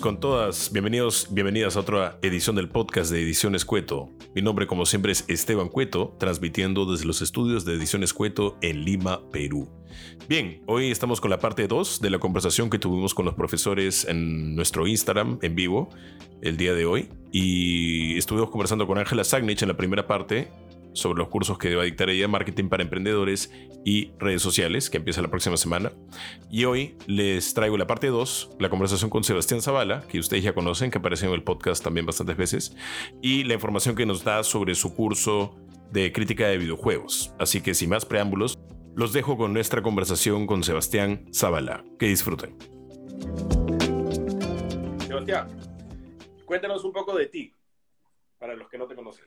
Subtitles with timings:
[0.00, 0.70] con todas.
[0.72, 4.10] Bienvenidos, bienvenidas a otra edición del podcast de Ediciones Cueto.
[4.32, 8.84] Mi nombre, como siempre, es Esteban Cueto, transmitiendo desde los estudios de Ediciones Cueto en
[8.84, 9.68] Lima, Perú.
[10.28, 14.04] Bien, hoy estamos con la parte 2 de la conversación que tuvimos con los profesores
[14.04, 15.88] en nuestro Instagram en vivo
[16.42, 17.08] el día de hoy.
[17.32, 20.48] Y estuvimos conversando con Ángela Sagnich en la primera parte
[20.92, 23.52] sobre los cursos que va a dictar ella, Marketing para Emprendedores
[23.84, 25.92] y Redes Sociales, que empieza la próxima semana.
[26.50, 30.54] Y hoy les traigo la parte 2, la conversación con Sebastián Zavala, que ustedes ya
[30.54, 32.76] conocen, que apareció en el podcast también bastantes veces,
[33.20, 35.56] y la información que nos da sobre su curso
[35.90, 37.34] de crítica de videojuegos.
[37.38, 38.58] Así que sin más preámbulos,
[38.94, 41.84] los dejo con nuestra conversación con Sebastián Zavala.
[41.98, 42.56] Que disfruten.
[45.06, 45.48] Sebastián,
[46.44, 47.54] cuéntanos un poco de ti,
[48.38, 49.26] para los que no te conocen.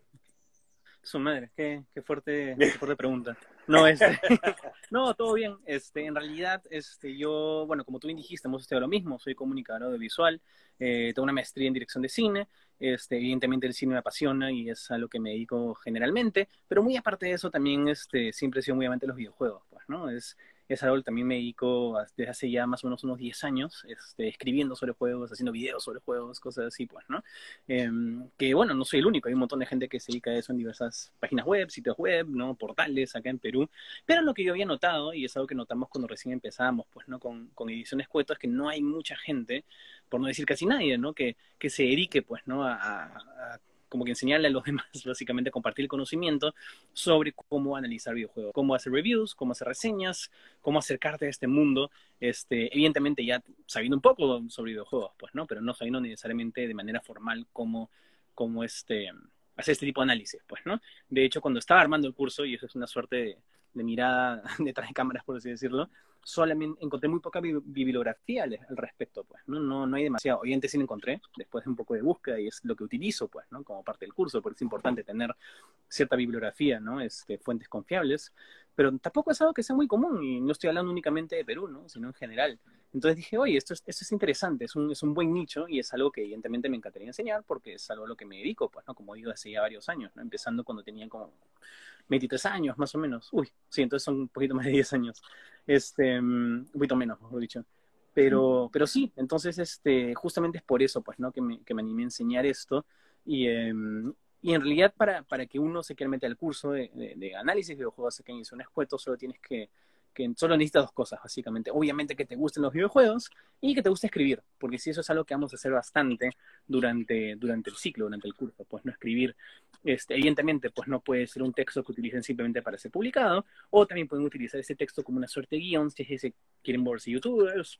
[1.06, 3.38] Su madre, qué, qué fuerte, qué fuerte pregunta.
[3.68, 4.06] No, este,
[4.90, 5.56] no, todo bien.
[5.68, 9.20] Este, en realidad, este, yo, bueno, como tú bien dijiste, hemos estudiado lo mismo.
[9.20, 10.42] Soy comunicador audiovisual,
[10.80, 12.48] eh, tengo una maestría en dirección de cine.
[12.80, 16.50] Este, evidentemente el cine me apasiona y es a lo que me dedico generalmente.
[16.68, 19.62] Pero muy aparte de eso, también, este, siempre he sido muy amante de los videojuegos,
[19.70, 20.10] pues, ¿no?
[20.10, 20.36] Es,
[20.68, 23.86] es algo que también me dedico desde hace ya más o menos unos 10 años,
[23.88, 27.24] este, escribiendo sobre juegos, haciendo videos sobre juegos, cosas así, pues, ¿no?
[27.68, 30.32] Em, que bueno, no soy el único, hay un montón de gente que se dedica
[30.32, 32.56] a eso en diversas páginas web, sitios web, ¿no?
[32.56, 33.70] Portales acá en Perú.
[34.06, 37.08] Pero lo que yo había notado, y es algo que notamos cuando recién empezamos, pues,
[37.08, 37.20] ¿no?
[37.20, 39.66] Con, con ediciones cueto, es que no hay mucha gente,
[40.10, 41.14] por no decir casi nadie, ¿no?
[41.14, 42.64] Que, que se dedique, pues, ¿no?
[42.64, 43.60] a, a
[43.96, 46.54] como que enseñarle a los demás, básicamente compartir el conocimiento
[46.92, 50.30] sobre cómo analizar videojuegos, cómo hacer reviews, cómo hacer reseñas,
[50.60, 55.48] cómo acercarte a este mundo, este, evidentemente ya sabiendo un poco sobre videojuegos, pues, ¿no?
[55.48, 57.90] Pero no sabiendo necesariamente de manera formal cómo,
[58.34, 59.10] cómo este,
[59.56, 60.82] hacer este tipo de análisis, pues, ¿no?
[61.08, 63.38] De hecho, cuando estaba armando el curso, y eso es una suerte de,
[63.76, 65.90] de mirada detrás de cámaras, por así decirlo,
[66.26, 69.60] solamente encontré muy poca bibliografía al, respecto, pues, ¿no?
[69.60, 69.86] ¿no?
[69.86, 70.40] No hay demasiado.
[70.40, 73.28] Obviamente sí lo encontré, después de un poco de búsqueda, y es lo que utilizo,
[73.28, 73.64] pues, ¿no?
[73.64, 75.36] Como parte del curso, porque es importante tener
[75.88, 77.00] cierta bibliografía, ¿no?
[77.00, 78.34] Este, fuentes confiables,
[78.74, 81.68] pero tampoco es algo que sea muy común, y no estoy hablando únicamente de Perú,
[81.68, 81.88] ¿no?
[81.88, 82.60] Sino en general.
[82.92, 85.78] Entonces dije, oye, esto es, esto es interesante, es un, es un buen nicho, y
[85.78, 88.70] es algo que evidentemente me encantaría enseñar, porque es algo a lo que me dedico,
[88.70, 88.96] pues, ¿no?
[88.96, 90.24] Como digo, hace ya varios años, ¿no?
[90.24, 91.32] Empezando cuando tenía como
[92.08, 93.30] 23 años, más o menos.
[93.32, 95.22] Uy, sí, entonces son un poquito más de 10 años.
[95.66, 97.66] Este, mm, un poquito menos, mejor dicho.
[98.14, 101.32] Pero, pero sí, entonces, este, justamente es por eso, pues, ¿no?
[101.32, 102.86] Que me, que me animé a enseñar esto.
[103.26, 106.90] Y, em, y en realidad, para, para que uno se quiera meter al curso de,
[106.94, 109.70] de, análisis de videojuegos aquí en un Escueto, solo tienes que
[110.16, 111.70] que solo necesitas dos cosas, básicamente.
[111.72, 113.30] Obviamente que te gusten los videojuegos
[113.62, 116.32] y que te guste escribir, porque si eso es algo que vamos a hacer bastante
[116.66, 119.36] durante, durante el ciclo, durante el curso, pues no escribir,
[119.84, 123.86] este, evidentemente, pues no puede ser un texto que utilicen simplemente para ser publicado, o
[123.86, 126.34] también pueden utilizar ese texto como una suerte de guion, si se
[126.64, 127.80] quieren volverse youtubers,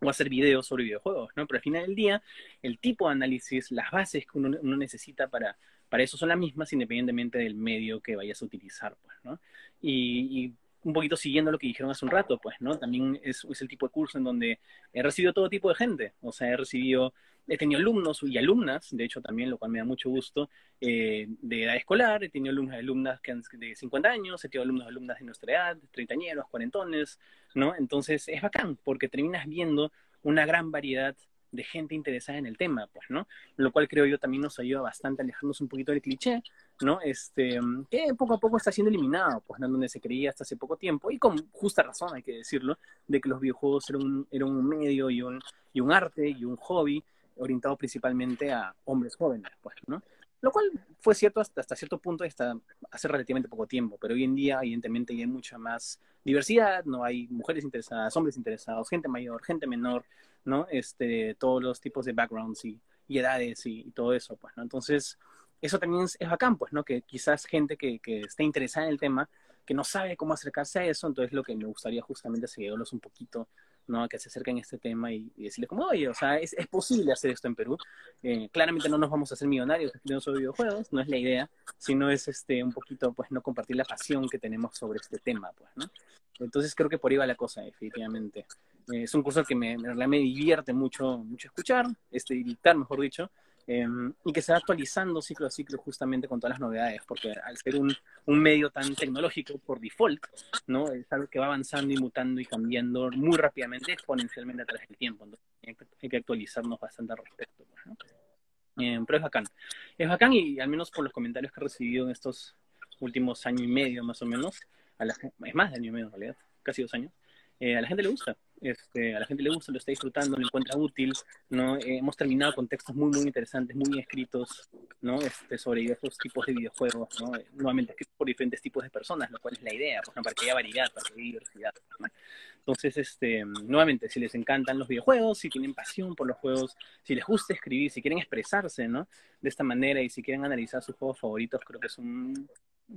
[0.00, 1.46] o hacer videos sobre videojuegos, ¿no?
[1.46, 2.22] Pero al final del día,
[2.62, 6.72] el tipo de análisis, las bases que uno, necesita para, para eso son las mismas,
[6.72, 9.40] independientemente del medio que vayas a utilizar, pues, ¿no?
[9.80, 10.54] Y, y
[10.86, 12.78] un poquito siguiendo lo que dijeron hace un rato, pues, ¿no?
[12.78, 14.60] También es, es, el tipo de curso en donde
[14.92, 17.12] he recibido todo tipo de gente, o sea, he recibido,
[17.48, 20.48] he tenido alumnos y alumnas, de hecho también, lo cual me da mucho gusto,
[20.80, 24.62] eh, de edad escolar, he tenido alumnos y alumnas que de 50 años, he tenido
[24.62, 27.18] alumnos y alumnas de nuestra edad, treintañeros, cuarentones,
[27.56, 27.74] ¿no?
[27.74, 29.90] Entonces es bacán, porque terminas viendo
[30.22, 31.16] una gran variedad
[31.56, 33.26] de gente interesada en el tema, pues, ¿no?
[33.56, 36.42] Lo cual creo yo también nos ayuda bastante a alejarnos un poquito del cliché,
[36.82, 37.00] ¿no?
[37.00, 37.58] Este,
[37.90, 39.68] que poco a poco está siendo eliminado, pues, ¿no?
[39.68, 42.78] Donde se creía hasta hace poco tiempo, y con justa razón, hay que decirlo,
[43.08, 45.40] de que los videojuegos eran un, eran un medio y un,
[45.72, 47.02] y un arte y un hobby
[47.38, 50.02] orientado principalmente a hombres jóvenes, pues, ¿no?
[50.40, 50.70] Lo cual
[51.00, 52.58] fue cierto hasta, hasta cierto punto hasta
[52.90, 57.26] hace relativamente poco tiempo, pero hoy en día evidentemente hay mucha más diversidad, no hay
[57.28, 60.04] mujeres interesadas, hombres interesados, gente mayor, gente menor,
[60.44, 60.66] ¿no?
[60.70, 64.62] Este, todos los tipos de backgrounds y, edades y, todo eso, pues, ¿no?
[64.62, 65.18] Entonces,
[65.60, 66.84] eso también es, bacán, pues, ¿no?
[66.84, 69.28] Que quizás gente que, que esté interesada en el tema,
[69.64, 73.00] que no sabe cómo acercarse a eso, entonces lo que me gustaría justamente es un
[73.00, 73.48] poquito
[73.88, 74.08] ¿no?
[74.08, 77.12] que se acerquen a este tema y, decirles como, oye, o sea, es, es posible
[77.12, 77.78] hacer esto en Perú.
[78.22, 81.50] Eh, claramente no nos vamos a hacer millonarios escribiendo sobre videojuegos, no es la idea,
[81.78, 85.50] sino es este, un poquito, pues, no compartir la pasión que tenemos sobre este tema,
[85.56, 85.90] pues, ¿no?
[86.38, 88.46] Entonces creo que por ahí va la cosa, definitivamente.
[88.92, 93.00] Eh, es un curso que me, me, me divierte mucho, mucho escuchar, este, dictar, mejor
[93.00, 93.30] dicho,
[93.68, 97.32] Em, y que se va actualizando ciclo a ciclo justamente con todas las novedades, porque
[97.32, 97.92] al ser un,
[98.26, 100.24] un, medio tan tecnológico por default,
[100.68, 100.92] ¿no?
[100.92, 104.96] Es algo que va avanzando y mutando y cambiando muy rápidamente, exponencialmente a través del
[104.96, 105.26] tiempo.
[105.62, 107.64] Entonces hay que actualizarnos bastante al respecto.
[107.64, 107.96] Pues, ¿no?
[108.76, 109.44] Em, pero es bacán.
[109.98, 112.54] Es bacán y al menos por los comentarios que he recibido en estos
[113.00, 114.60] últimos años y medio más o menos,
[114.98, 115.14] a la,
[115.44, 117.12] es más de año y medio en realidad, casi dos años,
[117.58, 118.36] eh, a la gente le gusta.
[118.60, 121.12] Este, a la gente le gusta, lo está disfrutando, lo encuentra útil,
[121.50, 121.76] ¿no?
[121.76, 124.68] Eh, hemos terminado con textos muy, muy interesantes, muy escritos,
[125.00, 125.20] ¿no?
[125.20, 127.32] Este, sobre diversos tipos de videojuegos, ¿no?
[127.54, 130.34] Nuevamente escritos por diferentes tipos de personas, lo cual es la idea, por ejemplo, para
[130.34, 131.74] que haya variedad, para que haya diversidad,
[132.66, 137.14] Entonces, este, nuevamente, si les encantan los videojuegos, si tienen pasión por los juegos, si
[137.14, 139.08] les gusta escribir, si quieren expresarse, ¿no?
[139.40, 142.48] De esta manera y si quieren analizar sus juegos favoritos, creo que es un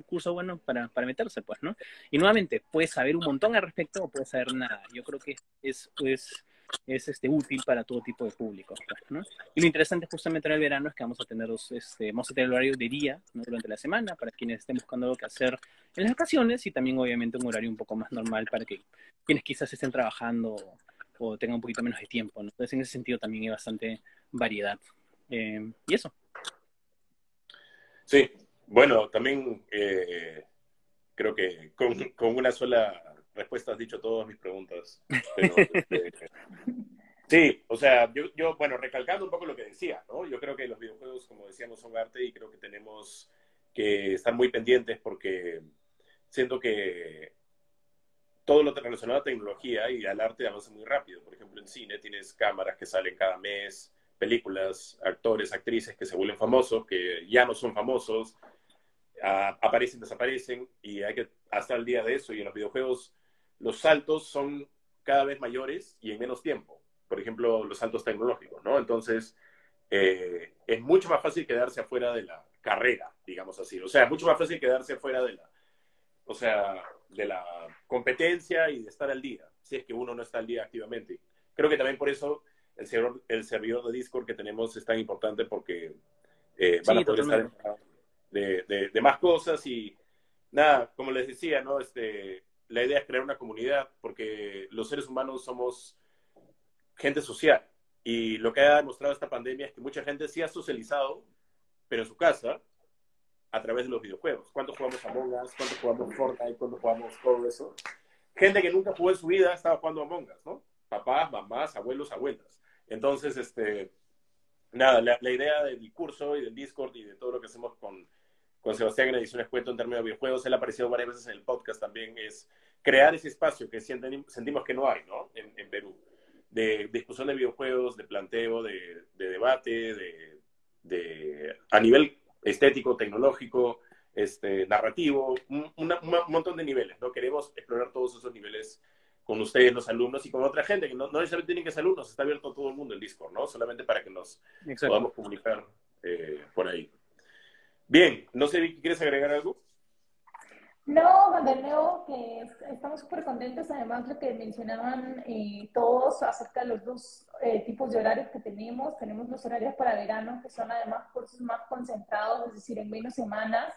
[0.07, 1.77] curso bueno para, para meterse, pues, ¿no?
[2.09, 4.81] Y nuevamente, puedes saber un montón al respecto o puedes saber nada.
[4.91, 6.45] Yo creo que es, es,
[6.85, 8.75] es este, útil para todo tipo de público,
[9.09, 9.21] ¿no?
[9.55, 12.33] Y lo interesante justamente en el verano es que vamos a tener, este, vamos a
[12.33, 15.57] tener el horario de día durante la semana para quienes estén buscando algo que hacer
[15.95, 18.81] en las vacaciones y también obviamente un horario un poco más normal para que
[19.25, 20.55] quienes quizás estén trabajando
[21.19, 22.41] o, tengan un poquito menos de tiempo.
[22.41, 24.01] Entonces en ese sentido también hay bastante
[24.31, 24.79] variedad.
[25.29, 26.13] Eh, y eso.
[28.05, 28.31] Sí,
[28.67, 30.45] bueno, también eh,
[31.15, 33.08] creo que con, una sola
[33.39, 35.01] respuesta has dicho todas mis preguntas.
[35.37, 36.11] Este,
[37.27, 40.25] sí, o sea, yo, yo, bueno, recalcando un poco lo que decía, ¿no?
[40.27, 43.29] Yo creo que los videojuegos, como decíamos, son arte y creo que tenemos
[43.73, 45.61] que estar muy pendientes porque
[46.29, 47.33] siento que
[48.45, 51.21] todo lo relacionado a tecnología y al arte avanza muy rápido.
[51.23, 56.15] Por ejemplo, en cine tienes cámaras que salen cada mes, películas, actores, actrices que se
[56.15, 58.35] vuelven famosos, que ya no son famosos,
[59.21, 62.33] aparecen, desaparecen y hay que hasta el día de eso.
[62.33, 63.13] Y en los videojuegos
[63.59, 64.67] los saltos son
[65.03, 66.81] cada vez mayores y en menos tiempo.
[67.07, 68.77] Por ejemplo, los saltos tecnológicos, ¿no?
[68.77, 69.35] Entonces,
[69.89, 73.79] eh, es mucho más fácil quedarse afuera de la carrera, digamos así.
[73.79, 75.49] O sea, mucho más fácil quedarse afuera de la,
[76.25, 77.43] o sea, de la
[77.87, 81.19] competencia y de estar al día, si es que uno no está al día activamente.
[81.55, 82.43] Creo que también por eso
[82.75, 85.93] el servidor, el servidor de Discord que tenemos es tan importante porque
[86.57, 87.51] eh, van a poder estar
[88.29, 89.97] de, de, más cosas y
[90.51, 91.79] nada, como les decía, ¿no?
[91.79, 95.97] Este, la idea es crear una comunidad porque los seres humanos somos
[96.95, 97.67] gente social
[98.03, 101.25] y lo que ha demostrado esta pandemia es que mucha gente sí ha socializado,
[101.87, 102.61] pero en su casa,
[103.51, 104.51] a través de los videojuegos.
[104.51, 105.53] ¿Cuántos jugamos Among Us?
[105.55, 106.57] ¿Cuántos jugamos Fortnite?
[106.57, 107.75] ¿Cuántos jugamos todo eso?
[108.35, 110.63] Gente que nunca jugó en su vida estaba jugando Among Us, ¿no?
[110.87, 112.61] Papás, mamás, abuelos, abuelas.
[112.87, 113.91] Entonces, este,
[114.71, 117.75] nada, la, la idea del curso y del Discord y de todo lo que hacemos
[117.75, 118.07] con
[118.61, 121.33] con Sebastián en Ediciones Cuento en términos de videojuegos, él ha aparecido varias veces en
[121.33, 122.49] el podcast también, es
[122.81, 125.31] crear ese espacio que sentimos que no hay, ¿no?
[125.35, 125.95] En, Perú,
[126.49, 130.39] de discusión de videojuegos, de planteo, de, debate,
[130.83, 133.81] de, a nivel estético, tecnológico,
[134.13, 135.73] este, narrativo, un,
[136.27, 137.11] montón de niveles, ¿no?
[137.11, 138.81] Queremos explorar todos esos niveles
[139.23, 141.81] con ustedes, los alumnos, y con otra gente, que no, no necesariamente tienen que ser
[141.81, 143.45] alumnos, está abierto a todo el mundo el Discord, ¿no?
[143.47, 144.41] Solamente para que nos
[144.79, 145.63] podamos comunicar
[146.01, 146.89] eh, por ahí.
[147.89, 149.57] Bien, no sé, Vicky, ¿quieres agregar algo?
[150.85, 153.71] No, nuevo, que estamos súper contentos.
[153.71, 158.41] Además, lo que mencionaban eh, todos acerca de los dos eh, tipos de horarios que
[158.41, 158.95] tenemos.
[158.97, 163.15] Tenemos los horarios para verano, que son además cursos más concentrados, es decir, en menos
[163.15, 163.73] semanas,